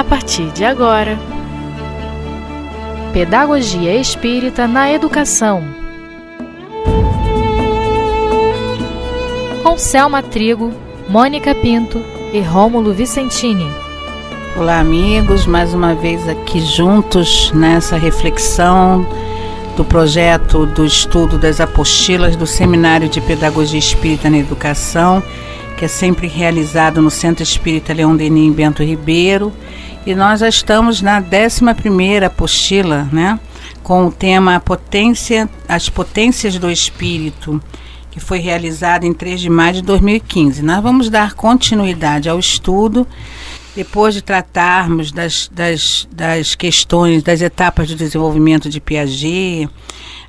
[0.00, 1.18] a partir de agora.
[3.12, 5.62] Pedagogia Espírita na Educação.
[9.62, 10.72] Com Selma Trigo,
[11.06, 12.02] Mônica Pinto
[12.32, 13.70] e Rômulo Vicentini.
[14.56, 19.06] Olá, amigos, mais uma vez aqui juntos nessa reflexão
[19.76, 25.22] do projeto do estudo das apostilas do Seminário de Pedagogia Espírita na Educação,
[25.76, 29.52] que é sempre realizado no Centro Espírita Leão Denis em Bento Ribeiro.
[30.06, 33.38] E nós já estamos na 11 apostila, né?
[33.82, 37.62] Com o tema Potência, As Potências do Espírito,
[38.10, 40.62] que foi realizado em 3 de maio de 2015.
[40.62, 43.06] Nós vamos dar continuidade ao estudo
[43.76, 49.68] depois de tratarmos das, das, das questões, das etapas do desenvolvimento de Piaget,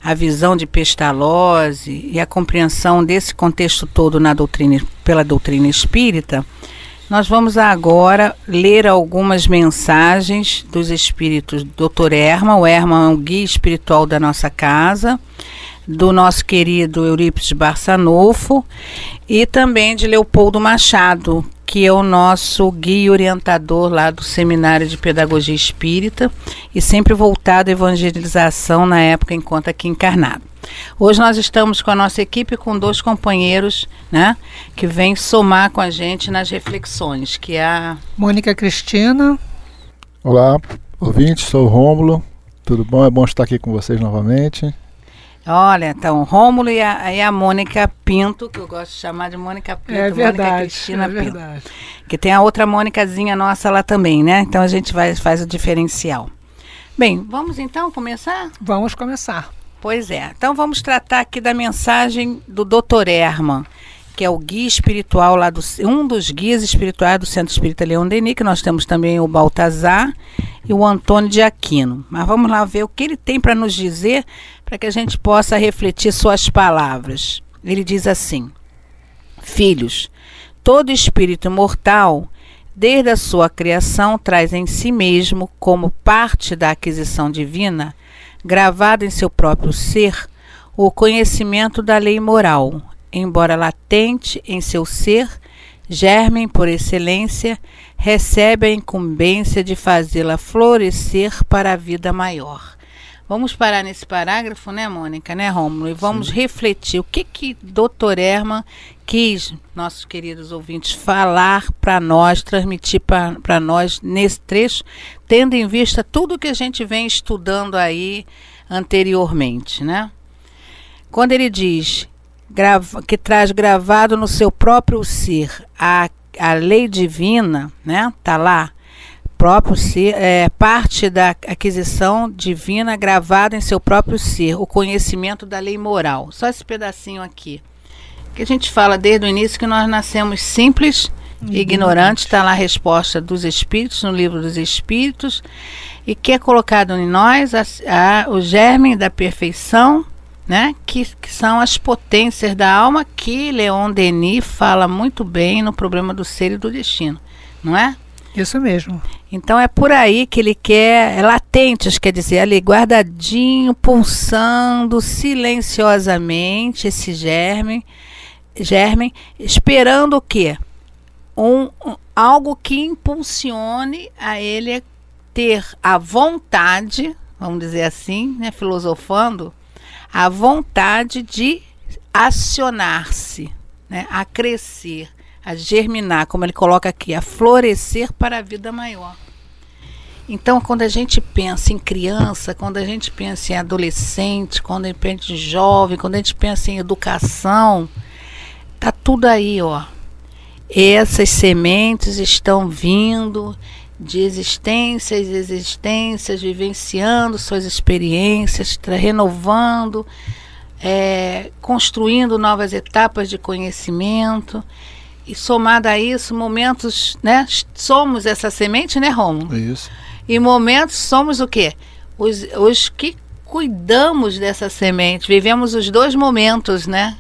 [0.04, 6.46] a visão de Pestalozzi e a compreensão desse contexto todo na doutrina, pela doutrina espírita,
[7.12, 12.14] nós vamos agora ler algumas mensagens dos espíritos Dr.
[12.14, 12.56] Erma.
[12.56, 15.20] O Erma é um guia espiritual da nossa casa,
[15.86, 18.66] do nosso querido Eurípides Barçanufo
[19.28, 24.98] e também de Leopoldo Machado, que é o nosso guia orientador lá do Seminário de
[24.98, 26.30] Pedagogia Espírita
[26.76, 30.42] e sempre voltado à evangelização na época enquanto aqui encarnado.
[31.00, 34.36] Hoje nós estamos com a nossa equipe com dois companheiros, né,
[34.76, 39.40] que vêm somar com a gente nas reflexões, que é a Mônica Cristina.
[40.22, 40.60] Olá,
[41.00, 42.22] ouvintes, sou o Rômulo.
[42.66, 43.06] Tudo bom?
[43.06, 44.76] É bom estar aqui com vocês novamente.
[45.46, 49.38] Olha, então, Rômulo e a, e a Mônica Pinto, que eu gosto de chamar de
[49.38, 51.24] Mônica Pinto, é verdade, Mônica Cristina é Pinto.
[51.24, 51.64] verdade.
[52.08, 54.42] Que tem a outra Mônicazinha nossa lá também, né?
[54.42, 56.30] Então a gente vai, faz o diferencial.
[56.98, 58.52] Bem, vamos então começar?
[58.62, 59.50] Vamos começar.
[59.82, 60.32] Pois é.
[60.38, 63.08] Então vamos tratar aqui da mensagem do Dr.
[63.08, 63.66] Herman,
[64.16, 68.08] que é o guia espiritual lá do um dos guias espirituais do Centro Espírita Leão
[68.08, 70.14] Denis, que nós temos também o Baltazar
[70.68, 72.06] e o Antônio de Aquino.
[72.10, 74.26] Mas vamos lá ver o que ele tem para nos dizer
[74.64, 77.42] para que a gente possa refletir suas palavras.
[77.64, 78.52] Ele diz assim:
[79.42, 80.10] Filhos,
[80.64, 82.30] todo espírito mortal,
[82.76, 87.96] desde a sua criação, traz em si mesmo, como parte da aquisição divina,
[88.44, 90.28] gravado em seu próprio ser,
[90.76, 95.30] o conhecimento da lei moral, embora latente em seu ser,
[95.90, 97.60] germen por excelência,
[97.98, 102.78] recebe a incumbência de fazê-la florescer para a vida maior.
[103.32, 105.88] Vamos parar nesse parágrafo, né, Mônica, né, Rômulo?
[105.88, 106.34] E vamos Sim.
[106.34, 108.20] refletir o que que Dr.
[108.20, 108.62] Herman
[109.06, 114.84] quis, nossos queridos ouvintes, falar para nós, transmitir para nós nesse trecho,
[115.28, 118.26] tendo em vista tudo que a gente vem estudando aí
[118.70, 120.12] anteriormente, né?
[121.10, 122.10] Quando ele diz
[123.08, 128.12] que traz gravado no seu próprio ser a, a lei divina, né?
[128.24, 128.72] Tá lá
[129.42, 135.58] próprio ser, é, parte da aquisição divina gravada em seu próprio ser, o conhecimento da
[135.58, 136.32] lei moral.
[136.32, 137.60] Só esse pedacinho aqui.
[138.36, 141.12] Que a gente fala desde o início que nós nascemos simples,
[141.42, 141.52] uhum.
[141.54, 145.42] ignorantes, está lá a resposta dos Espíritos, no livro dos Espíritos,
[146.06, 150.06] e que é colocado em nós a, a, o germe da perfeição,
[150.48, 150.76] né?
[150.86, 156.14] Que, que, são as potências da alma, que Leon Denis fala muito bem no problema
[156.14, 157.20] do ser e do destino,
[157.64, 157.96] não é?
[158.36, 159.02] Isso mesmo.
[159.32, 166.88] Então é por aí que ele quer, é latentes, quer dizer, ali guardadinho, pulsando silenciosamente
[166.88, 167.86] esse germe,
[168.56, 170.58] germe, esperando o quê?
[171.36, 174.84] Um, um, algo que impulsione a ele
[175.34, 179.54] ter a vontade, vamos dizer assim, né, filosofando,
[180.14, 181.62] a vontade de
[182.14, 183.52] acionar-se,
[183.90, 185.10] né, a crescer,
[185.44, 189.16] a germinar, como ele coloca aqui, a florescer para a vida maior.
[190.30, 194.88] Então, quando a gente pensa em criança, quando a gente pensa em adolescente, quando a
[194.90, 197.90] gente pensa em jovem, quando a gente pensa em educação,
[198.80, 199.84] tá tudo aí, ó.
[200.70, 203.58] Essas sementes estão vindo
[204.02, 210.06] de existências e existências, vivenciando suas experiências, renovando,
[210.82, 214.64] é, construindo novas etapas de conhecimento.
[215.28, 217.46] E somado a isso, momentos, né?
[217.76, 219.56] Somos essa semente, né, Romo?
[219.56, 219.90] Isso.
[220.28, 221.74] E momentos somos o quê?
[222.18, 223.16] Os, os que
[223.46, 227.18] cuidamos dessa semente, vivemos os dois momentos, né?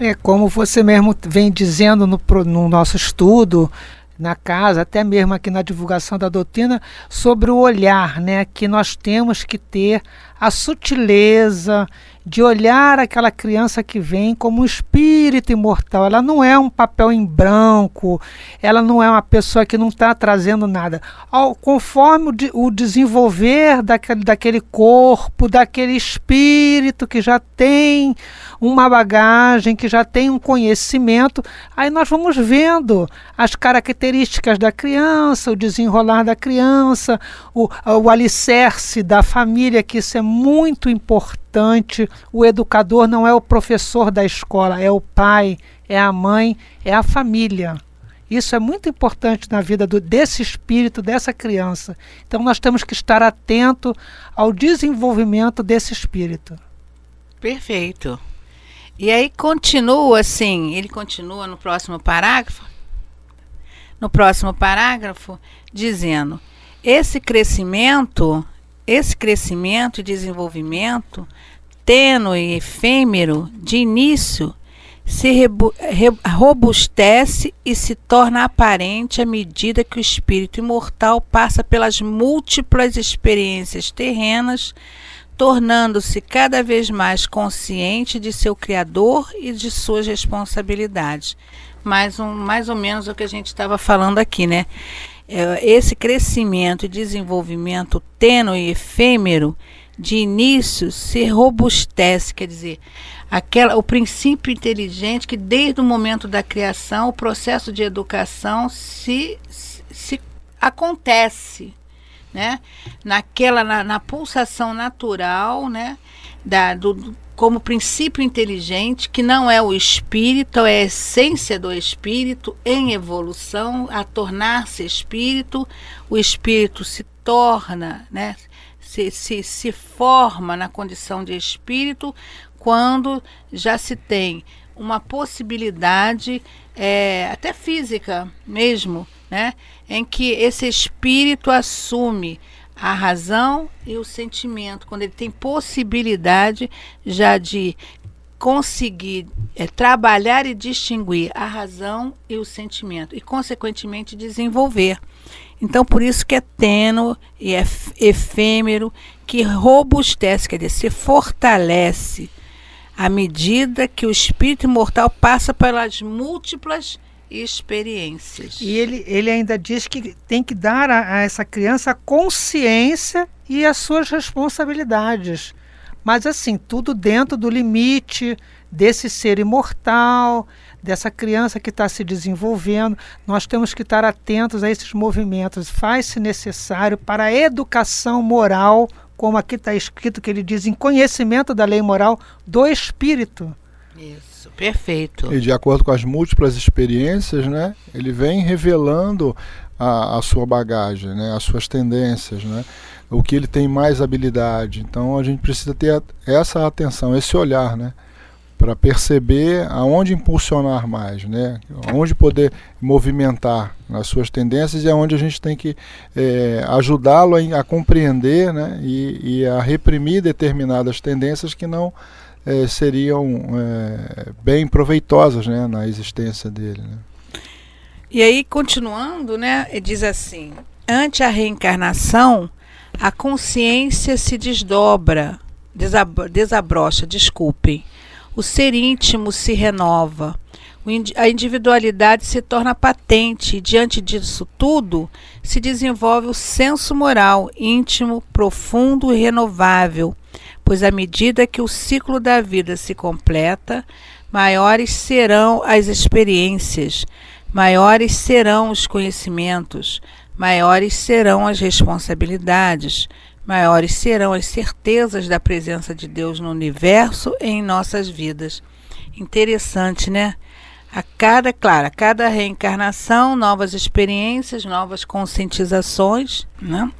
[0.00, 3.70] É como você mesmo vem dizendo no, no nosso estudo,
[4.18, 8.94] na casa, até mesmo aqui na divulgação da doutrina, sobre o olhar né, que nós
[8.96, 10.02] temos que ter
[10.44, 11.86] a sutileza
[12.26, 16.06] de olhar aquela criança que vem como um espírito imortal.
[16.06, 18.20] Ela não é um papel em branco,
[18.62, 21.02] ela não é uma pessoa que não está trazendo nada.
[21.30, 28.16] Ao, conforme o, de, o desenvolver daquele, daquele corpo, daquele espírito que já tem
[28.58, 31.42] uma bagagem, que já tem um conhecimento,
[31.76, 33.06] aí nós vamos vendo
[33.36, 37.20] as características da criança, o desenrolar da criança,
[37.52, 42.08] o, o alicerce da família, que isso é muito importante.
[42.32, 45.56] O educador não é o professor da escola, é o pai,
[45.88, 47.80] é a mãe, é a família.
[48.28, 51.96] Isso é muito importante na vida do, desse espírito, dessa criança.
[52.26, 53.94] Então nós temos que estar atento
[54.34, 56.58] ao desenvolvimento desse espírito.
[57.40, 58.18] Perfeito.
[58.98, 62.64] E aí continua assim, ele continua no próximo parágrafo,
[64.00, 65.38] no próximo parágrafo,
[65.72, 66.40] dizendo:
[66.82, 68.46] esse crescimento,
[68.86, 71.26] esse crescimento e desenvolvimento
[71.84, 74.54] tênue e efêmero de início
[75.04, 75.46] se
[76.26, 83.90] robustece e se torna aparente à medida que o espírito imortal passa pelas múltiplas experiências
[83.90, 84.74] terrenas,
[85.36, 91.36] tornando-se cada vez mais consciente de seu Criador e de suas responsabilidades.
[91.82, 94.64] Mais, um, mais ou menos o que a gente estava falando aqui, né?
[95.26, 99.56] É, esse crescimento e desenvolvimento tênue e efêmero
[99.98, 102.78] de início se robustece, quer dizer,
[103.30, 109.38] aquela, o princípio inteligente que desde o momento da criação, o processo de educação se,
[109.48, 110.20] se, se
[110.60, 111.72] acontece,
[112.32, 112.60] né?
[113.04, 115.96] Naquela, na, na, pulsação natural, né?
[116.44, 122.56] Da, do, como princípio inteligente, que não é o espírito, é a essência do espírito
[122.64, 125.66] em evolução, a tornar-se espírito,
[126.08, 128.36] o espírito se torna, né?
[128.94, 132.14] se, se, se forma na condição de espírito
[132.58, 133.22] quando
[133.52, 134.44] já se tem
[134.76, 136.40] uma possibilidade,
[136.76, 139.54] é, até física mesmo, né,
[139.88, 142.40] em que esse espírito assume
[142.84, 146.70] a razão e o sentimento, quando ele tem possibilidade
[147.06, 147.74] já de
[148.38, 149.26] conseguir
[149.56, 155.00] é, trabalhar e distinguir a razão e o sentimento e, consequentemente, desenvolver.
[155.62, 157.64] Então, por isso que é tênue e é
[157.98, 158.92] efêmero,
[159.26, 162.28] que robustece, quer dizer, se fortalece
[162.94, 166.98] à medida que o espírito imortal passa pelas múltiplas
[167.42, 168.60] experiências.
[168.60, 173.28] E ele, ele ainda diz que tem que dar a, a essa criança a consciência
[173.48, 175.54] e as suas responsabilidades.
[176.02, 178.36] Mas assim, tudo dentro do limite
[178.70, 180.46] desse ser imortal,
[180.82, 182.98] dessa criança que está se desenvolvendo.
[183.26, 185.70] Nós temos que estar atentos a esses movimentos.
[185.70, 191.54] Faz-se necessário para a educação moral, como aqui está escrito que ele diz, em conhecimento
[191.54, 193.56] da lei moral do espírito.
[193.96, 195.32] Isso, perfeito.
[195.32, 199.36] E de acordo com as múltiplas experiências, né, ele vem revelando
[199.78, 202.64] a, a sua bagagem, né, as suas tendências, né,
[203.10, 204.80] o que ele tem mais habilidade.
[204.80, 207.92] Então a gente precisa ter essa atenção, esse olhar, né,
[208.64, 211.60] para perceber aonde impulsionar mais, né?
[211.86, 212.50] Aonde poder
[212.80, 215.76] movimentar nas suas tendências e aonde a gente tem que
[216.16, 218.80] é, ajudá-lo a, a, compreender, né?
[218.82, 221.92] E, e, a reprimir determinadas tendências que não
[222.44, 225.66] é, seriam é, bem proveitosas, né?
[225.66, 226.82] Na existência dele.
[226.82, 226.98] Né?
[228.10, 229.66] E aí continuando, né?
[229.82, 230.52] Diz assim:
[230.88, 232.48] ante a reencarnação,
[233.00, 235.38] a consciência se desdobra,
[235.74, 237.84] desab desabrocha, desculpem
[238.36, 240.38] o ser íntimo se renova,
[241.16, 245.08] a individualidade se torna patente e, diante disso tudo,
[245.42, 250.14] se desenvolve o senso moral íntimo, profundo e renovável,
[250.64, 253.84] pois à medida que o ciclo da vida se completa,
[254.32, 257.04] maiores serão as experiências,
[257.52, 260.00] maiores serão os conhecimentos,
[260.36, 263.08] maiores serão as responsabilidades,
[263.46, 268.62] maiores serão as certezas da presença de Deus no universo e em nossas vidas.
[269.16, 270.34] Interessante, né?
[270.92, 276.90] A cada, claro, a cada reencarnação, novas experiências, novas conscientizações, né?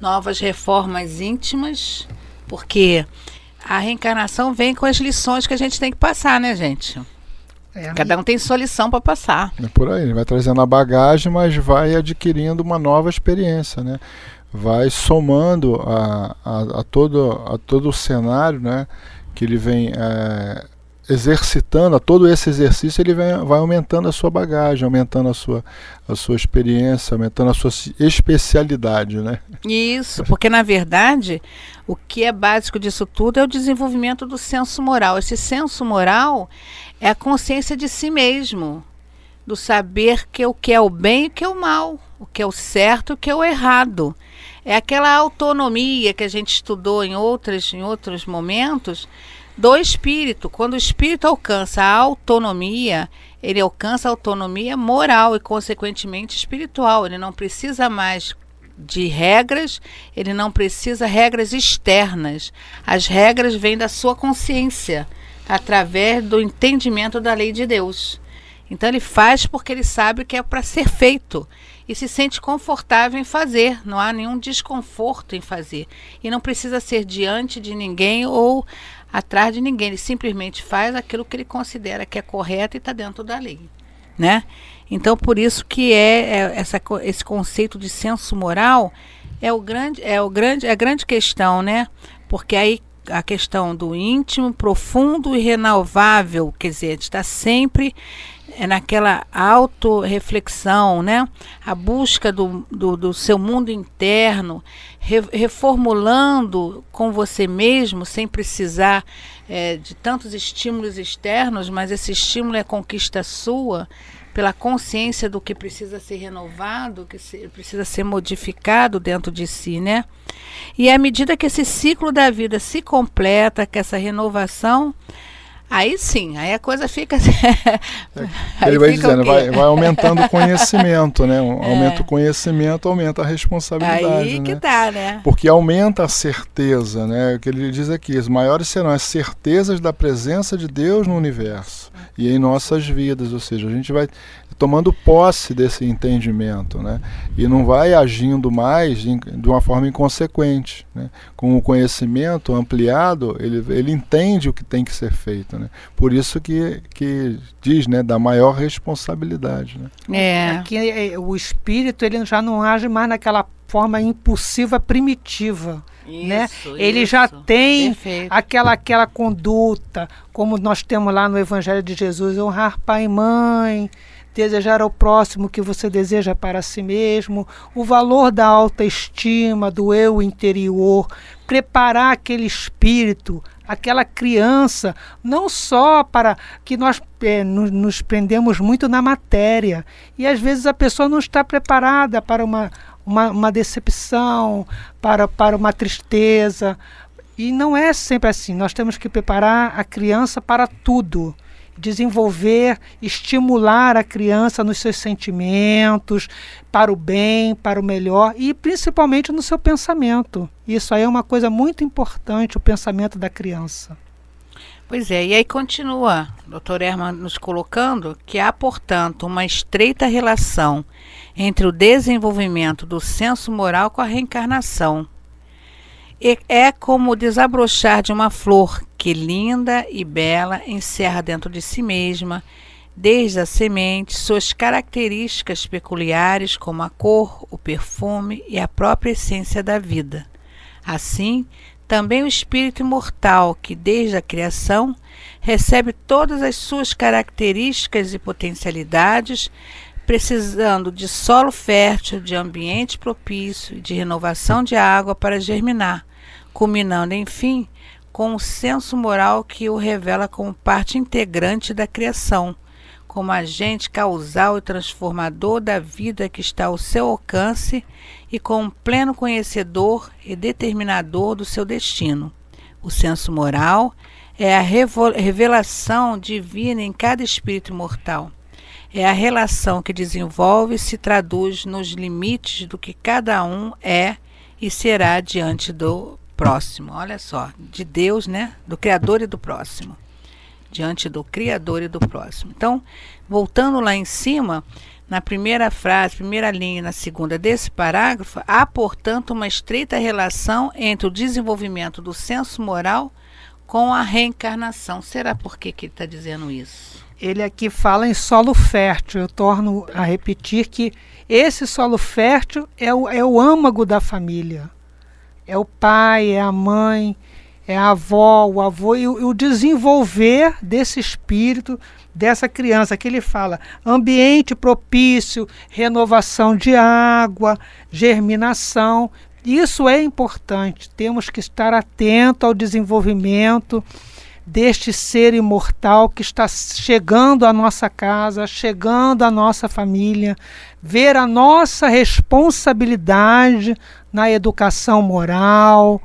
[0.00, 2.08] novas reformas íntimas,
[2.50, 3.06] porque
[3.64, 7.00] a reencarnação vem com as lições que a gente tem que passar, né, gente?
[7.72, 9.52] É, Cada um tem sua lição para passar.
[9.62, 14.00] É por aí, ele vai trazendo a bagagem, mas vai adquirindo uma nova experiência, né?
[14.52, 18.88] vai somando a, a, a, todo, a todo o cenário né,
[19.32, 20.66] que ele vem é,
[21.10, 25.64] exercitando, a todo esse exercício ele vem, vai aumentando a sua bagagem, aumentando a sua,
[26.08, 29.40] a sua experiência, aumentando a sua especialidade, né?
[29.64, 31.42] Isso, porque na verdade
[31.84, 35.18] o que é básico disso tudo é o desenvolvimento do senso moral.
[35.18, 36.48] Esse senso moral
[37.00, 38.84] é a consciência de si mesmo,
[39.44, 42.26] do saber que o que é o bem e o que é o mal, o
[42.26, 44.14] que é o certo e o que é o errado.
[44.64, 49.08] É aquela autonomia que a gente estudou em outros, em outros momentos
[49.60, 50.48] do espírito.
[50.48, 53.10] Quando o espírito alcança a autonomia,
[53.42, 57.04] ele alcança a autonomia moral e, consequentemente, espiritual.
[57.04, 58.34] Ele não precisa mais
[58.78, 59.78] de regras,
[60.16, 62.54] ele não precisa regras externas.
[62.86, 65.06] As regras vêm da sua consciência,
[65.46, 68.18] através do entendimento da lei de Deus.
[68.70, 71.46] Então ele faz porque ele sabe que é para ser feito
[71.88, 75.88] e se sente confortável em fazer, não há nenhum desconforto em fazer.
[76.22, 78.64] E não precisa ser diante de ninguém ou
[79.12, 82.92] atrás de ninguém, ele simplesmente faz aquilo que ele considera que é correto e está
[82.92, 83.60] dentro da lei,
[84.18, 84.44] né?
[84.90, 88.92] Então por isso que é, é, essa, esse conceito de senso moral
[89.40, 91.86] é o grande é o grande é a grande questão, né?
[92.28, 97.94] Porque aí a questão do íntimo, profundo e renovável, quer dizer, está sempre
[98.60, 101.26] é naquela autorreflexão, né?
[101.64, 104.62] a busca do, do, do seu mundo interno,
[104.98, 109.02] re, reformulando com você mesmo, sem precisar
[109.48, 113.88] é, de tantos estímulos externos, mas esse estímulo é conquista sua,
[114.34, 119.80] pela consciência do que precisa ser renovado, que se, precisa ser modificado dentro de si,
[119.80, 120.04] né?
[120.76, 124.94] E à medida que esse ciclo da vida se completa, que essa renovação
[125.70, 127.16] Aí sim, aí a coisa fica.
[128.66, 131.38] Ele vai dizendo, vai, vai, aumentando o conhecimento, né?
[131.40, 131.70] É.
[131.70, 134.28] Aumenta o conhecimento, aumenta a responsabilidade.
[134.28, 134.60] Aí que né?
[134.60, 135.20] tá, né?
[135.22, 137.34] Porque aumenta a certeza, né?
[137.34, 141.16] O que ele diz aqui: as maiores serão as certezas da presença de Deus no
[141.16, 143.32] universo e em nossas vidas.
[143.32, 144.08] Ou seja, a gente vai
[144.60, 147.00] tomando posse desse entendimento, né?
[147.36, 151.08] E não vai agindo mais de uma forma inconsequente, né?
[151.34, 155.70] Com o conhecimento ampliado, ele, ele entende o que tem que ser feito, né?
[155.94, 159.90] Por isso que, que diz, né, da maior responsabilidade, né?
[160.16, 160.50] É.
[160.50, 165.84] Aqui é, o espírito ele já não age mais naquela forma impulsiva primitiva.
[166.06, 166.46] Né?
[166.46, 166.82] Isso, né?
[166.82, 167.12] Ele isso.
[167.12, 167.96] já tem
[168.28, 173.88] aquela aquela conduta, como nós temos lá no Evangelho de Jesus, honrar pai e mãe,
[174.34, 179.92] desejar ao próximo o que você deseja para si mesmo, o valor da autoestima, do
[179.92, 181.06] eu interior,
[181.46, 188.88] preparar aquele espírito, aquela criança, não só para que nós é, nos, nos prendemos muito
[188.88, 189.86] na matéria
[190.18, 192.68] e às vezes a pessoa não está preparada para uma,
[193.06, 194.66] uma, uma decepção,
[195.00, 196.76] para, para uma tristeza.
[197.38, 198.54] E não é sempre assim.
[198.56, 201.32] Nós temos que preparar a criança para tudo
[201.80, 206.28] desenvolver, estimular a criança nos seus sentimentos,
[206.70, 210.48] para o bem, para o melhor e principalmente no seu pensamento.
[210.68, 213.96] Isso aí é uma coisa muito importante, o pensamento da criança.
[214.86, 220.84] Pois é, e aí continua, doutor Herman nos colocando que há, portanto, uma estreita relação
[221.36, 225.06] entre o desenvolvimento do senso moral com a reencarnação
[226.48, 232.42] é como desabrochar de uma flor que linda e bela encerra dentro de si mesma,
[232.94, 239.62] desde a semente, suas características peculiares como a cor, o perfume e a própria essência
[239.62, 240.26] da vida.
[240.84, 241.46] Assim,
[241.88, 244.94] também o espírito imortal, que desde a criação
[245.40, 249.50] recebe todas as suas características e potencialidades,
[250.10, 256.04] precisando de solo fértil, de ambiente propício e de renovação de água para germinar,
[256.52, 257.68] culminando, enfim,
[258.10, 262.56] com o senso moral que o revela como parte integrante da criação,
[263.06, 267.84] como agente causal e transformador da vida que está ao seu alcance
[268.32, 272.32] e como pleno conhecedor e determinador do seu destino.
[272.82, 273.94] O senso moral
[274.36, 278.32] é a revelação divina em cada espírito mortal.
[278.92, 284.16] É a relação que desenvolve e se traduz nos limites do que cada um é
[284.60, 286.92] e será diante do próximo.
[286.92, 288.56] Olha só, de Deus, né?
[288.66, 289.96] Do Criador e do próximo.
[290.72, 292.52] Diante do Criador e do próximo.
[292.56, 292.82] Então,
[293.28, 294.64] voltando lá em cima,
[295.08, 301.06] na primeira frase, primeira linha, na segunda desse parágrafo, há, portanto, uma estreita relação entre
[301.06, 303.12] o desenvolvimento do senso moral
[303.68, 305.00] com a reencarnação.
[305.00, 306.89] Será por que, que ele está dizendo isso?
[307.20, 309.20] Ele aqui fala em solo fértil.
[309.20, 310.92] Eu torno a repetir que
[311.28, 314.70] esse solo fértil é o, é o âmago da família
[315.50, 317.16] é o pai, é a mãe,
[317.66, 321.78] é a avó, o avô e o, o desenvolver desse espírito
[322.14, 327.58] dessa criança que ele fala ambiente propício, renovação de água,
[327.90, 329.10] germinação.
[329.44, 330.90] Isso é importante.
[330.90, 333.82] Temos que estar atento ao desenvolvimento
[334.46, 340.36] deste ser imortal que está chegando à nossa casa, chegando à nossa família,
[340.82, 343.76] ver a nossa responsabilidade
[344.12, 346.02] na educação moral,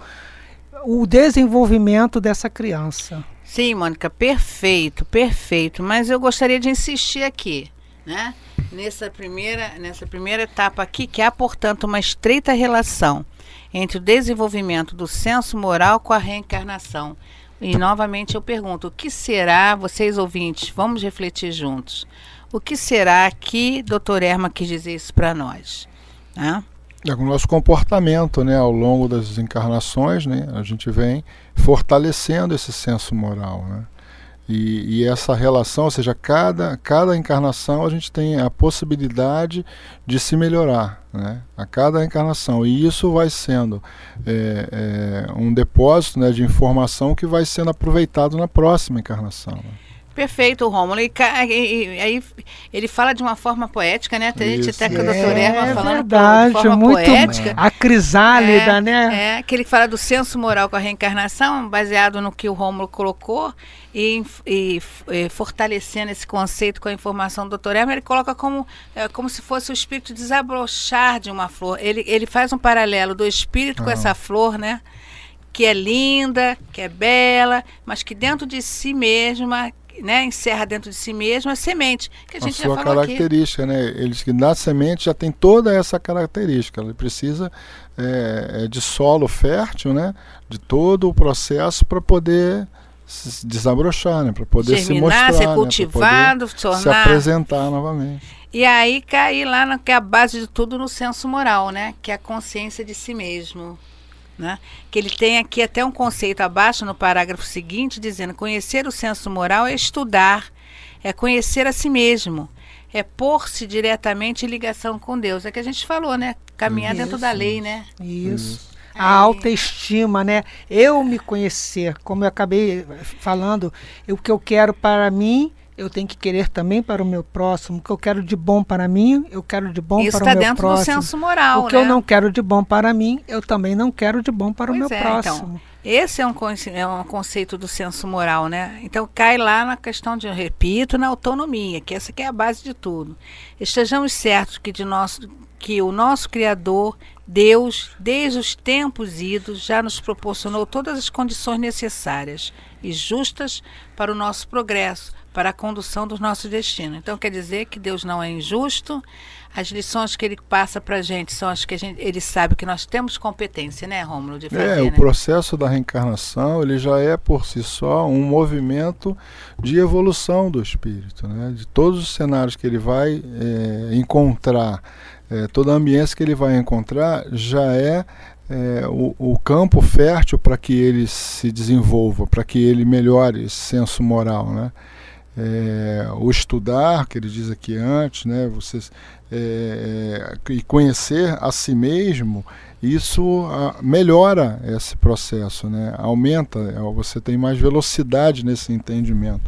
[0.85, 3.23] o desenvolvimento dessa criança.
[3.43, 5.81] Sim, Mônica, perfeito, perfeito.
[5.81, 7.71] Mas eu gostaria de insistir aqui,
[8.05, 8.33] né?
[8.71, 13.25] Nessa primeira, nessa primeira etapa aqui, que há, portanto, uma estreita relação
[13.73, 17.15] entre o desenvolvimento do senso moral com a reencarnação.
[17.65, 22.05] E novamente eu pergunto: o que será, vocês ouvintes, vamos refletir juntos,
[22.53, 25.87] o que será que doutor Erma quis dizer isso para nós?
[26.35, 26.63] Né?
[27.07, 31.23] É o nosso comportamento, né, ao longo das encarnações, né, a gente vem
[31.55, 33.83] fortalecendo esse senso moral, né?
[34.47, 39.65] E, e, essa relação, ou seja, cada, cada encarnação a gente tem a possibilidade
[40.05, 41.41] de se melhorar, né?
[41.57, 42.63] A cada encarnação.
[42.63, 43.81] E isso vai sendo
[44.23, 49.55] é, é, um depósito né, de informação que vai sendo aproveitado na próxima encarnação.
[49.55, 49.84] Né?
[50.15, 51.01] Perfeito, Rômulo.
[51.01, 51.11] E,
[51.49, 52.23] e, aí
[52.71, 54.33] ele fala de uma forma poética, né?
[54.33, 57.53] A gente até com o doutor Erma é falando verdade, de forma muito poética.
[57.57, 59.39] A crisálida, é, né?
[59.39, 62.87] É, que ele fala do senso moral com a reencarnação, baseado no que o Rômulo
[62.87, 63.53] colocou,
[63.93, 64.81] e, e,
[65.11, 69.27] e, fortalecendo esse conceito com a informação do doutor Erma, ele coloca como, é, como
[69.27, 71.77] se fosse o espírito desabrochar de uma flor.
[71.81, 73.85] Ele, ele faz um paralelo do espírito ah.
[73.85, 74.79] com essa flor, né?
[75.51, 80.89] Que é linda, que é bela, mas que dentro de si mesma né, encerra dentro
[80.89, 83.71] de si mesmo a semente, que a gente a sua já falou característica, aqui.
[83.71, 83.83] né?
[83.95, 86.81] Eles que na semente já tem toda essa característica.
[86.81, 87.51] Ele precisa
[87.97, 90.13] é, de solo fértil, né?
[90.49, 92.67] De todo o processo para poder
[93.05, 94.31] se desabrochar, né?
[94.31, 96.51] Para poder Germinar, se mostrar, ser cultivado, né?
[96.51, 96.79] se tornar...
[96.79, 98.25] se apresentar novamente.
[98.51, 101.93] E aí cair lá na que é a base de tudo no senso moral, né?
[102.01, 103.77] Que é a consciência de si mesmo.
[104.37, 104.59] Né?
[104.91, 109.29] Que ele tem aqui até um conceito abaixo no parágrafo seguinte, dizendo: conhecer o senso
[109.29, 110.51] moral é estudar,
[111.03, 112.49] é conhecer a si mesmo,
[112.93, 115.45] é pôr-se diretamente em ligação com Deus.
[115.45, 116.35] É que a gente falou, né?
[116.57, 117.03] Caminhar Isso.
[117.03, 117.85] dentro da lei, né?
[118.01, 118.75] Isso.
[118.93, 120.43] A autoestima, né?
[120.69, 122.85] Eu me conhecer, como eu acabei
[123.19, 123.73] falando,
[124.09, 127.79] o que eu quero para mim eu tenho que querer também para o meu próximo.
[127.79, 130.31] O que eu quero de bom para mim, eu quero de bom Isso para tá
[130.31, 130.97] o meu dentro próximo.
[130.97, 131.81] do senso moral, o que né?
[131.81, 134.77] eu não quero de bom para mim, eu também não quero de bom para Pois
[134.77, 135.61] o meu é, próximo.
[135.61, 136.33] Então, esse é um,
[136.73, 138.79] é um conceito do senso moral, né?
[138.81, 142.63] Então cai lá na questão de, repito, na autonomia, que essa que é a base
[142.63, 143.15] de tudo.
[143.59, 149.83] Estejamos certos que, de nosso, que o nosso Criador, Deus, desde os tempos idos, já
[149.83, 153.61] nos proporcionou todas as condições necessárias e justas
[153.95, 156.95] para o nosso progresso, para a condução do nosso destino.
[156.95, 159.03] Então quer dizer que Deus não é injusto.
[159.53, 162.65] As lições que ele passa para a gente são as que gente, ele sabe que
[162.65, 164.91] nós temos competência, né, Rômulo, de fazer, É, o né?
[164.91, 169.15] processo da reencarnação ele já é por si só um movimento
[169.61, 171.53] de evolução do espírito, né?
[171.53, 174.81] De todos os cenários que ele vai é, encontrar,
[175.29, 178.05] é, toda a ambiência que ele vai encontrar já é,
[178.49, 183.55] é, o, o campo fértil para que ele se desenvolva, para que ele melhore esse
[183.55, 184.71] senso moral, né?
[185.37, 188.79] É, o estudar, que ele diz aqui antes, né, você,
[189.31, 192.45] é, é, e conhecer a si mesmo,
[192.81, 199.41] isso ah, melhora esse processo, né, aumenta, é, você tem mais velocidade nesse entendimento.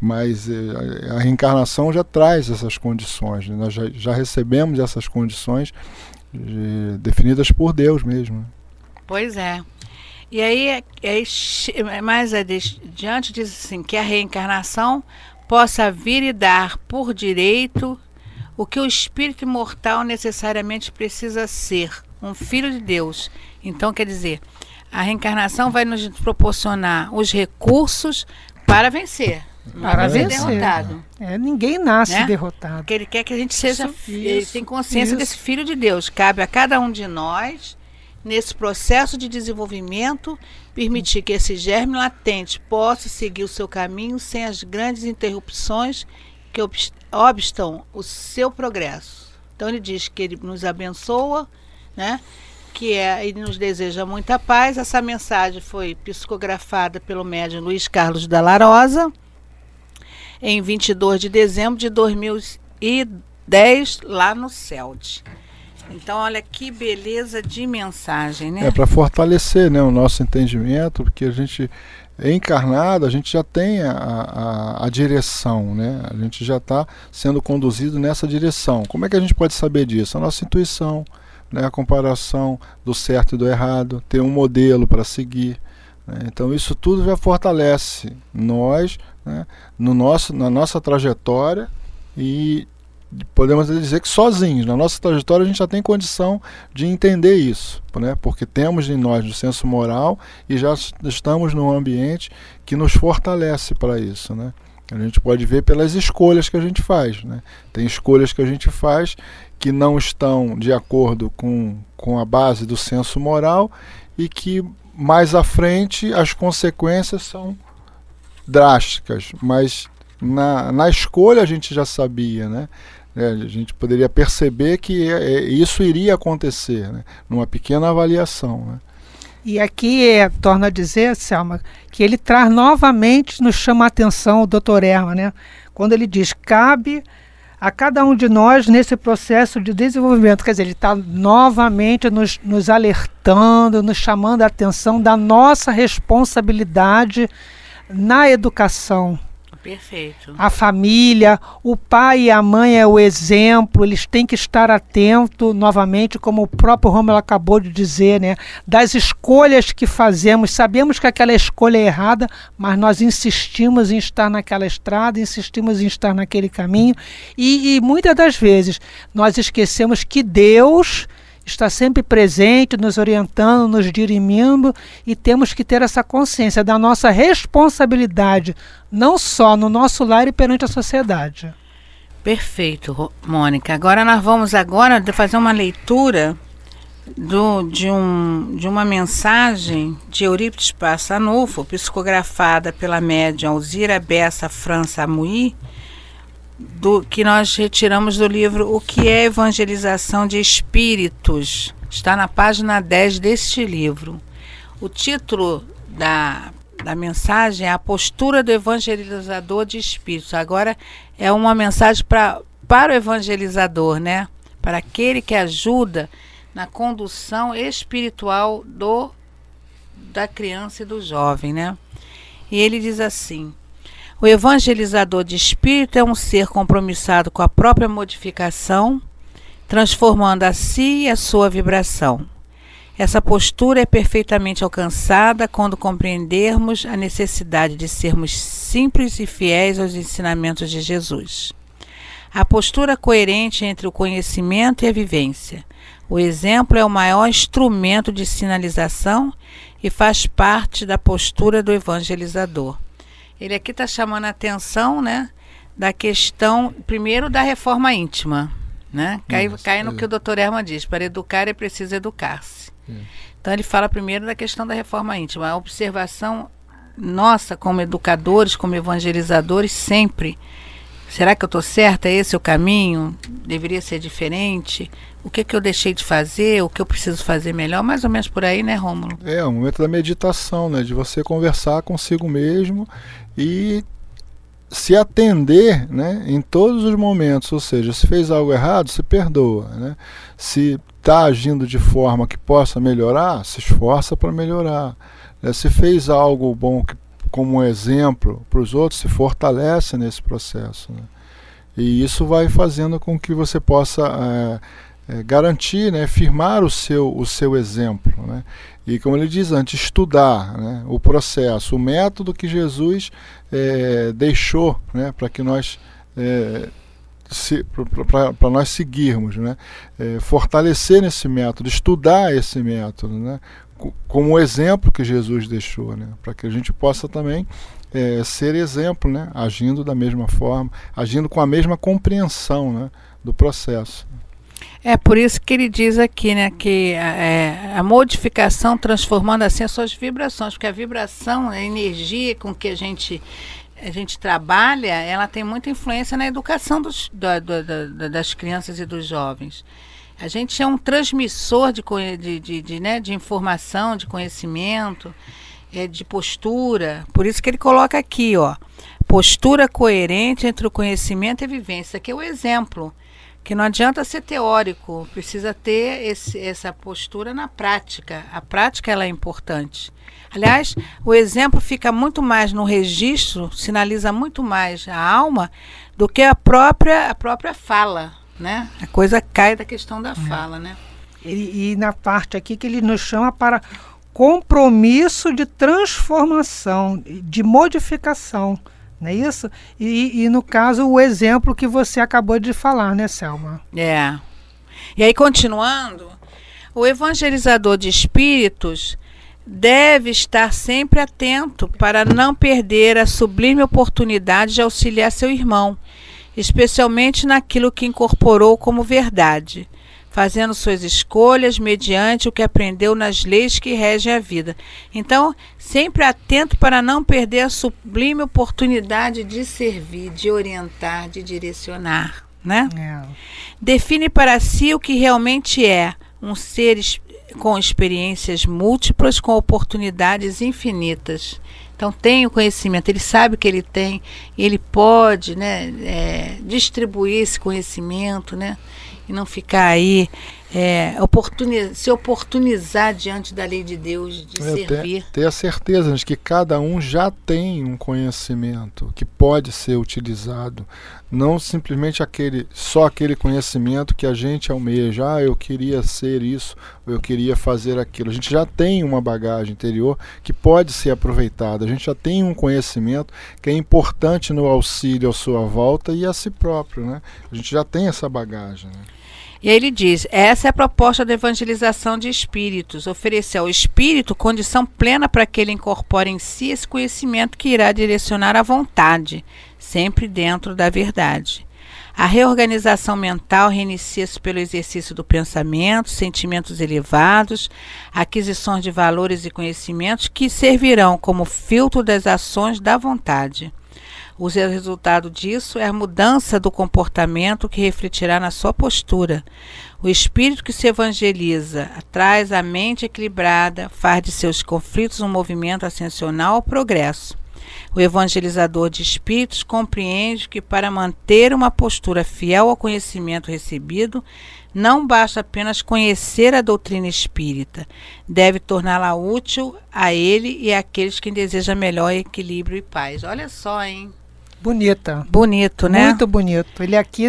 [0.00, 5.72] Mas é, a reencarnação já traz essas condições, né, nós já, já recebemos essas condições
[6.34, 8.38] eh, definidas por Deus mesmo.
[8.38, 8.44] né.
[9.06, 9.62] Pois é.
[10.30, 15.02] E aí, aí che- mais adiante diz assim, que a reencarnação
[15.48, 17.98] possa vir e dar por direito
[18.56, 23.30] o que o espírito imortal necessariamente precisa ser, um filho de Deus.
[23.64, 24.40] Então, quer dizer,
[24.92, 28.26] a reencarnação vai nos proporcionar os recursos
[28.66, 29.42] para vencer,
[29.80, 30.46] Para ser vencer.
[30.46, 31.04] derrotado.
[31.18, 32.26] É, ninguém nasce Né?
[32.26, 32.76] derrotado.
[32.78, 35.16] Porque ele quer que a gente seja, Isso, ele isso, tem consciência isso.
[35.18, 36.08] desse filho de Deus.
[36.10, 37.77] Cabe a cada um de nós,
[38.28, 40.38] nesse processo de desenvolvimento,
[40.74, 46.06] permitir que esse germe latente possa seguir o seu caminho sem as grandes interrupções
[46.52, 49.28] que obs- obstam o seu progresso.
[49.56, 51.48] Então ele diz que ele nos abençoa,
[51.96, 52.20] né?
[52.72, 54.78] Que é, ele nos deseja muita paz.
[54.78, 59.12] Essa mensagem foi psicografada pelo médium Luiz Carlos da Larosa
[60.40, 65.24] em 22 de dezembro de 2010, lá no CELT.
[65.90, 68.66] Então, olha que beleza de mensagem, né?
[68.66, 71.70] É para fortalecer né, o nosso entendimento, porque a gente
[72.22, 76.02] encarnado, a gente já tem a, a, a direção, né?
[76.10, 78.82] A gente já está sendo conduzido nessa direção.
[78.88, 80.18] Como é que a gente pode saber disso?
[80.18, 81.04] A nossa intuição,
[81.50, 81.64] né?
[81.64, 85.60] a comparação do certo e do errado, ter um modelo para seguir.
[86.06, 86.18] Né?
[86.26, 89.46] Então isso tudo já fortalece nós, né?
[89.78, 91.68] no nosso, na nossa trajetória
[92.16, 92.66] e
[93.34, 96.40] podemos dizer que sozinhos, na nossa trajetória a gente já tem condição
[96.74, 98.14] de entender isso, né?
[98.20, 100.18] porque temos em nós o senso moral
[100.48, 102.30] e já estamos num ambiente
[102.66, 104.34] que nos fortalece para isso.
[104.34, 104.52] Né?
[104.92, 107.24] A gente pode ver pelas escolhas que a gente faz.
[107.24, 107.42] Né?
[107.72, 109.16] Tem escolhas que a gente faz
[109.58, 113.70] que não estão de acordo com, com a base do senso moral
[114.16, 114.62] e que
[114.94, 117.56] mais à frente as consequências são
[118.46, 119.88] drásticas, mas
[120.20, 122.68] na, na escolha a gente já sabia, né?
[123.16, 127.02] É, a gente poderia perceber que é, é, isso iria acontecer, né?
[127.28, 128.64] numa pequena avaliação.
[128.64, 128.78] Né?
[129.44, 134.42] E aqui é, torna a dizer, Selma, que ele traz novamente, nos chama a atenção
[134.42, 135.32] o doutor Erma, né?
[135.74, 137.02] quando ele diz: cabe
[137.60, 140.44] a cada um de nós nesse processo de desenvolvimento.
[140.44, 147.28] Quer dizer, ele está novamente nos, nos alertando, nos chamando a atenção da nossa responsabilidade
[147.90, 149.18] na educação
[149.68, 150.34] Perfeito.
[150.38, 155.54] A família, o pai e a mãe é o exemplo, eles têm que estar atentos,
[155.54, 158.34] novamente, como o próprio Romulo acabou de dizer, né?
[158.66, 160.52] Das escolhas que fazemos.
[160.52, 162.26] Sabemos que aquela escolha é errada,
[162.56, 166.94] mas nós insistimos em estar naquela estrada, insistimos em estar naquele caminho.
[167.36, 168.80] E, e muitas das vezes
[169.12, 171.06] nós esquecemos que Deus
[171.48, 174.74] está sempre presente, nos orientando, nos dirimindo
[175.06, 178.54] e temos que ter essa consciência da nossa responsabilidade,
[178.90, 181.52] não só no nosso lar e perante a sociedade.
[182.22, 183.72] Perfeito, Mônica.
[183.74, 186.36] Agora nós vamos agora fazer uma leitura
[187.16, 195.04] do, de, um, de uma mensagem de Eurípides Passanufo, psicografada pela médium Alzira Bessa França
[195.04, 195.54] Amui,
[196.58, 201.74] do que nós retiramos do livro O que é evangelização de espíritos.
[201.88, 204.20] Está na página 10 deste livro.
[204.80, 210.34] O título da, da mensagem é A Postura do Evangelizador de Espíritos.
[210.34, 210.76] Agora
[211.16, 214.28] é uma mensagem pra, para o evangelizador, né?
[214.60, 216.10] Para aquele que ajuda
[216.54, 219.12] na condução espiritual do
[219.96, 221.76] da criança e do jovem, né?
[222.50, 223.54] E ele diz assim:
[224.20, 229.00] o evangelizador de espírito é um ser compromissado com a própria modificação,
[229.68, 232.26] transformando a si e a sua vibração.
[232.98, 239.94] Essa postura é perfeitamente alcançada quando compreendermos a necessidade de sermos simples e fiéis aos
[239.94, 241.52] ensinamentos de Jesus.
[242.34, 245.64] A postura coerente entre o conhecimento e a vivência.
[246.10, 249.32] O exemplo é o maior instrumento de sinalização
[249.80, 252.76] e faz parte da postura do evangelizador.
[253.40, 255.30] Ele aqui está chamando a atenção, né,
[255.76, 258.52] da questão, primeiro, da reforma íntima.
[258.92, 259.20] Né?
[259.28, 259.94] Cai, Isso, cai no é.
[259.96, 262.70] que o doutor Herman diz: para educar é preciso educar-se.
[262.88, 262.94] É.
[263.40, 265.48] Então, ele fala primeiro da questão da reforma íntima.
[265.48, 266.50] A observação
[266.96, 270.36] nossa, como educadores, como evangelizadores, sempre.
[271.08, 272.08] Será que eu estou certa?
[272.08, 273.16] É esse o caminho?
[273.28, 274.90] Deveria ser diferente?
[275.28, 276.62] O que, que eu deixei de fazer?
[276.62, 277.82] O que eu preciso fazer melhor?
[277.82, 279.18] Mais ou menos por aí, né, Rômulo?
[279.26, 280.82] É, o momento da meditação, né?
[280.82, 282.88] De você conversar consigo mesmo
[283.36, 283.84] e
[284.70, 289.68] se atender né, em todos os momentos, ou seja, se fez algo errado, se perdoa.
[289.68, 289.96] Né?
[290.34, 294.96] Se está agindo de forma que possa melhorar, se esforça para melhorar.
[295.42, 295.52] Né?
[295.52, 296.96] Se fez algo bom que,
[297.30, 300.90] como exemplo para os outros, se fortalece nesse processo.
[300.90, 301.02] Né?
[301.76, 304.60] E isso vai fazendo com que você possa é,
[305.08, 308.12] é, garantir, né, firmar o seu, o seu exemplo.
[308.26, 308.44] Né?
[308.86, 313.10] E como ele diz antes, estudar né, o processo, o método que Jesus
[313.50, 315.78] é, deixou né, para que nós.
[316.16, 316.68] É,
[317.30, 317.62] se,
[318.38, 319.54] para nós seguirmos, né?
[319.98, 323.38] É, fortalecer esse método, estudar esse método, né?
[324.08, 326.08] como o exemplo que Jesus deixou, né?
[326.22, 327.46] para que a gente possa também
[327.92, 329.30] é, ser exemplo, né?
[329.34, 332.90] agindo da mesma forma, agindo com a mesma compreensão né?
[333.22, 334.07] do processo.
[334.82, 339.72] É por isso que ele diz aqui, né, que é, a modificação transformando assim as
[339.72, 343.20] suas vibrações, porque a vibração, a energia com que a gente
[343.80, 348.80] a gente trabalha, ela tem muita influência na educação dos, da, da, da, das crianças
[348.80, 349.64] e dos jovens.
[350.20, 351.82] A gente é um transmissor de,
[352.18, 355.14] de, de, de, né, de informação, de conhecimento,
[355.72, 357.04] é, de postura.
[357.12, 358.56] Por isso que ele coloca aqui, ó,
[359.06, 362.92] postura coerente entre o conhecimento e a vivência, que é o exemplo.
[363.42, 368.24] Que não adianta ser teórico, precisa ter esse, essa postura na prática.
[368.32, 369.92] A prática ela é importante.
[370.30, 370.74] Aliás,
[371.04, 375.50] o exemplo fica muito mais no registro, sinaliza muito mais a alma
[375.96, 378.12] do que a própria, a própria fala.
[378.38, 378.68] Né?
[378.80, 380.14] A coisa cai da questão da é.
[380.14, 380.58] fala.
[380.58, 380.76] Né?
[381.24, 383.62] E, e na parte aqui que ele nos chama para
[384.12, 388.58] compromisso de transformação, de modificação.
[389.00, 389.50] Não é isso?
[389.78, 393.60] E, e, no caso, o exemplo que você acabou de falar, né, Selma?
[393.76, 394.18] É.
[394.96, 396.10] E aí, continuando,
[396.74, 398.98] o evangelizador de espíritos
[399.46, 405.78] deve estar sempre atento para não perder a sublime oportunidade de auxiliar seu irmão,
[406.36, 409.68] especialmente naquilo que incorporou como verdade
[410.18, 414.56] fazendo suas escolhas mediante o que aprendeu nas leis que regem a vida.
[414.92, 422.26] Então, sempre atento para não perder a sublime oportunidade de servir, de orientar, de direcionar.
[422.44, 422.68] Né?
[422.76, 423.08] É.
[423.62, 426.80] Define para si o que realmente é um ser
[427.38, 431.40] com experiências múltiplas, com oportunidades infinitas.
[431.76, 434.02] Então tem o conhecimento, ele sabe que ele tem,
[434.36, 438.58] ele pode né, é, distribuir esse conhecimento, né?
[439.08, 440.08] E não ficar aí
[440.54, 445.02] é, oportuni se oportunizar diante da lei de Deus, de é, servir.
[445.04, 449.76] Ter, ter a certeza de que cada um já tem um conhecimento que pode ser
[449.76, 450.66] utilizado,
[451.10, 456.56] não simplesmente aquele só aquele conhecimento que a gente almeja, ah, eu queria ser isso,
[456.86, 458.08] ou eu queria fazer aquilo.
[458.08, 461.66] A gente já tem uma bagagem interior que pode ser aproveitada.
[461.66, 466.06] A gente já tem um conhecimento que é importante no auxílio à sua volta e
[466.06, 467.02] a si próprio, né?
[467.30, 468.70] A gente já tem essa bagagem.
[468.70, 468.97] Né?
[469.42, 474.14] E aí ele diz: essa é a proposta da evangelização de espíritos, oferecer ao espírito
[474.14, 479.24] condição plena para que ele incorpore em si esse conhecimento que irá direcionar a vontade,
[479.58, 481.46] sempre dentro da verdade.
[481.96, 487.50] A reorganização mental reinicia-se pelo exercício do pensamento, sentimentos elevados,
[487.92, 493.52] aquisições de valores e conhecimentos que servirão como filtro das ações da vontade.
[494.18, 499.24] O resultado disso é a mudança do comportamento que refletirá na sua postura.
[499.80, 505.64] O espírito que se evangeliza traz a mente equilibrada, faz de seus conflitos um movimento
[505.64, 507.16] ascensional ao progresso.
[507.72, 514.02] O evangelizador de espíritos compreende que para manter uma postura fiel ao conhecimento recebido,
[514.52, 517.68] não basta apenas conhecer a doutrina espírita,
[518.08, 523.04] deve torná-la útil a ele e àqueles que desejam melhor equilíbrio e paz.
[523.04, 523.92] Olha só, hein?
[524.40, 525.06] Bonita.
[525.10, 525.86] Bonito, né?
[525.86, 526.62] Muito bonito.
[526.62, 527.08] Ele aqui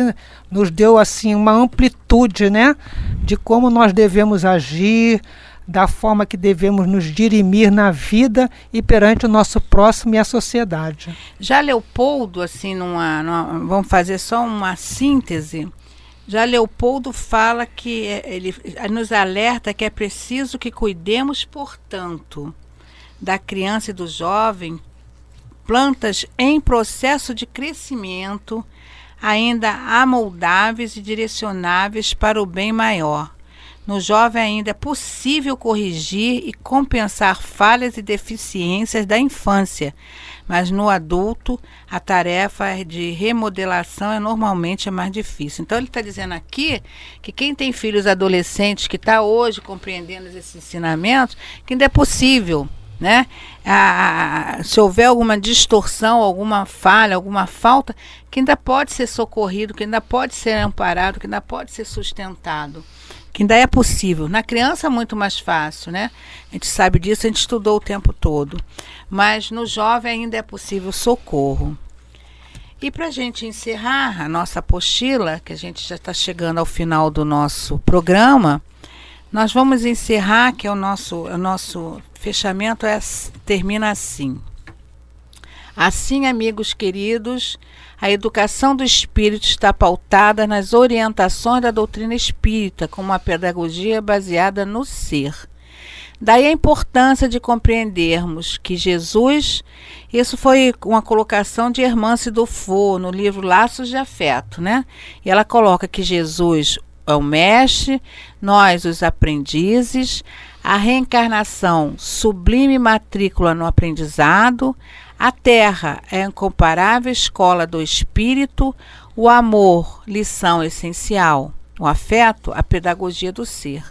[0.50, 2.76] nos deu assim uma amplitude, né,
[3.24, 5.22] de como nós devemos agir,
[5.68, 10.24] da forma que devemos nos dirimir na vida e perante o nosso próximo e a
[10.24, 11.16] sociedade.
[11.40, 15.72] Já Leopoldo, assim, numa, numa vamos fazer só uma síntese.
[16.28, 18.56] Já Leopoldo fala que é, ele
[18.90, 22.54] nos alerta que é preciso que cuidemos, portanto,
[23.22, 24.80] da criança e do jovem
[25.70, 28.66] plantas em processo de crescimento,
[29.22, 33.36] ainda amoldáveis e direcionáveis para o bem maior.
[33.86, 39.94] No jovem ainda é possível corrigir e compensar falhas e deficiências da infância,
[40.48, 45.62] mas no adulto a tarefa de remodelação é normalmente mais difícil.
[45.62, 46.82] Então ele está dizendo aqui
[47.22, 52.68] que quem tem filhos adolescentes que está hoje compreendendo esses ensinamentos, que ainda é possível
[53.00, 53.28] né?
[53.66, 57.96] A, se houver alguma distorção, alguma falha, alguma falta,
[58.30, 62.84] que ainda pode ser socorrido, que ainda pode ser amparado, que ainda pode ser sustentado,
[63.32, 64.28] que ainda é possível.
[64.28, 66.12] Na criança é muito mais fácil, né?
[66.52, 68.60] A gente sabe disso, a gente estudou o tempo todo.
[69.10, 71.78] Mas no jovem ainda é possível socorro.
[72.82, 76.66] E para a gente encerrar a nossa apostila, que a gente já está chegando ao
[76.66, 78.62] final do nosso programa,
[79.32, 83.00] nós vamos encerrar, que é o nosso, o nosso fechamento é,
[83.46, 84.40] termina assim.
[85.76, 87.58] Assim, amigos queridos,
[88.02, 94.66] a educação do espírito está pautada nas orientações da doutrina espírita, com uma pedagogia baseada
[94.66, 95.34] no ser.
[96.20, 99.64] Daí a importância de compreendermos que Jesus,
[100.12, 104.86] isso foi uma colocação de Hermance Dufour no livro Laços de Afeto, né?
[105.24, 108.02] E ela coloca que Jesus é o mestre,
[108.42, 110.24] nós os aprendizes,
[110.64, 114.76] a reencarnação sublime matrícula no aprendizado,
[115.18, 118.76] a Terra é a incomparável escola do espírito,
[119.16, 123.84] o amor, lição essencial, o afeto, a pedagogia do ser,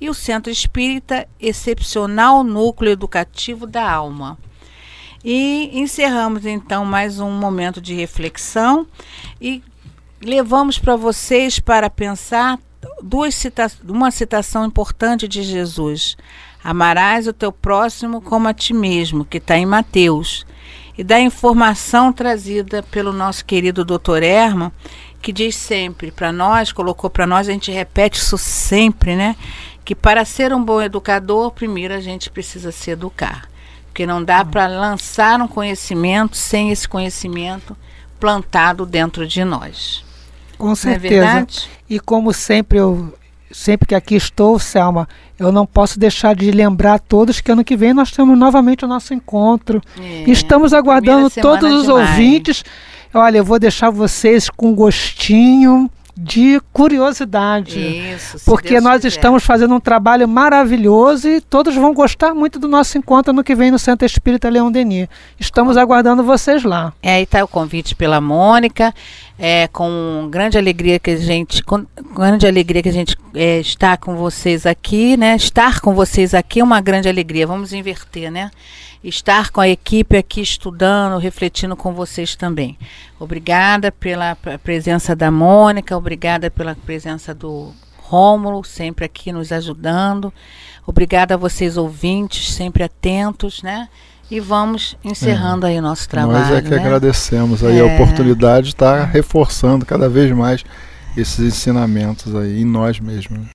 [0.00, 4.36] e o centro espírita, excepcional núcleo educativo da alma.
[5.24, 8.84] E encerramos então mais um momento de reflexão
[9.40, 9.62] e
[10.22, 12.58] levamos para vocês para pensar
[13.02, 16.16] duas cita uma citação importante de Jesus.
[16.62, 20.46] Amarás o teu próximo como a ti mesmo, que está em Mateus.
[20.96, 24.70] E da informação trazida pelo nosso querido doutor Herman,
[25.20, 29.34] que diz sempre para nós, colocou para nós, a gente repete isso sempre, né?
[29.84, 33.48] Que para ser um bom educador, primeiro a gente precisa se educar.
[33.86, 37.76] Porque não dá para lançar um conhecimento sem esse conhecimento
[38.20, 40.04] plantado dentro de nós.
[40.62, 41.26] Com certeza.
[41.26, 41.46] É
[41.90, 43.12] e como sempre eu
[43.50, 47.64] sempre que aqui estou, Selma, eu não posso deixar de lembrar a todos que ano
[47.64, 49.82] que vem nós temos novamente o nosso encontro.
[50.00, 52.64] É, Estamos aguardando todos os ouvintes.
[53.12, 57.80] Olha, eu vou deixar vocês com gostinho de curiosidade.
[58.14, 59.08] Isso, porque Deus nós quiser.
[59.08, 63.54] estamos fazendo um trabalho maravilhoso e todos vão gostar muito do nosso encontro no que
[63.54, 65.08] vem no Centro Espírita Leão Denis.
[65.40, 66.92] Estamos aguardando vocês lá.
[67.02, 68.94] É, aí está o convite pela Mônica.
[69.44, 73.96] É com grande alegria que a gente, com grande alegria que a gente é, está
[73.96, 75.34] com vocês aqui, né?
[75.34, 77.44] Estar com vocês aqui é uma grande alegria.
[77.44, 78.52] Vamos inverter, né?
[79.02, 82.78] estar com a equipe aqui estudando, refletindo com vocês também.
[83.18, 90.32] Obrigada pela presença da Mônica, obrigada pela presença do Rômulo, sempre aqui nos ajudando.
[90.86, 93.88] Obrigada a vocês ouvintes, sempre atentos, né?
[94.30, 95.70] E vamos encerrando é.
[95.70, 96.46] aí o nosso trabalho.
[96.46, 96.78] Nós é que né?
[96.78, 97.80] agradecemos aí é.
[97.80, 100.64] a oportunidade de estar reforçando cada vez mais
[101.16, 103.46] esses ensinamentos aí em nós mesmos.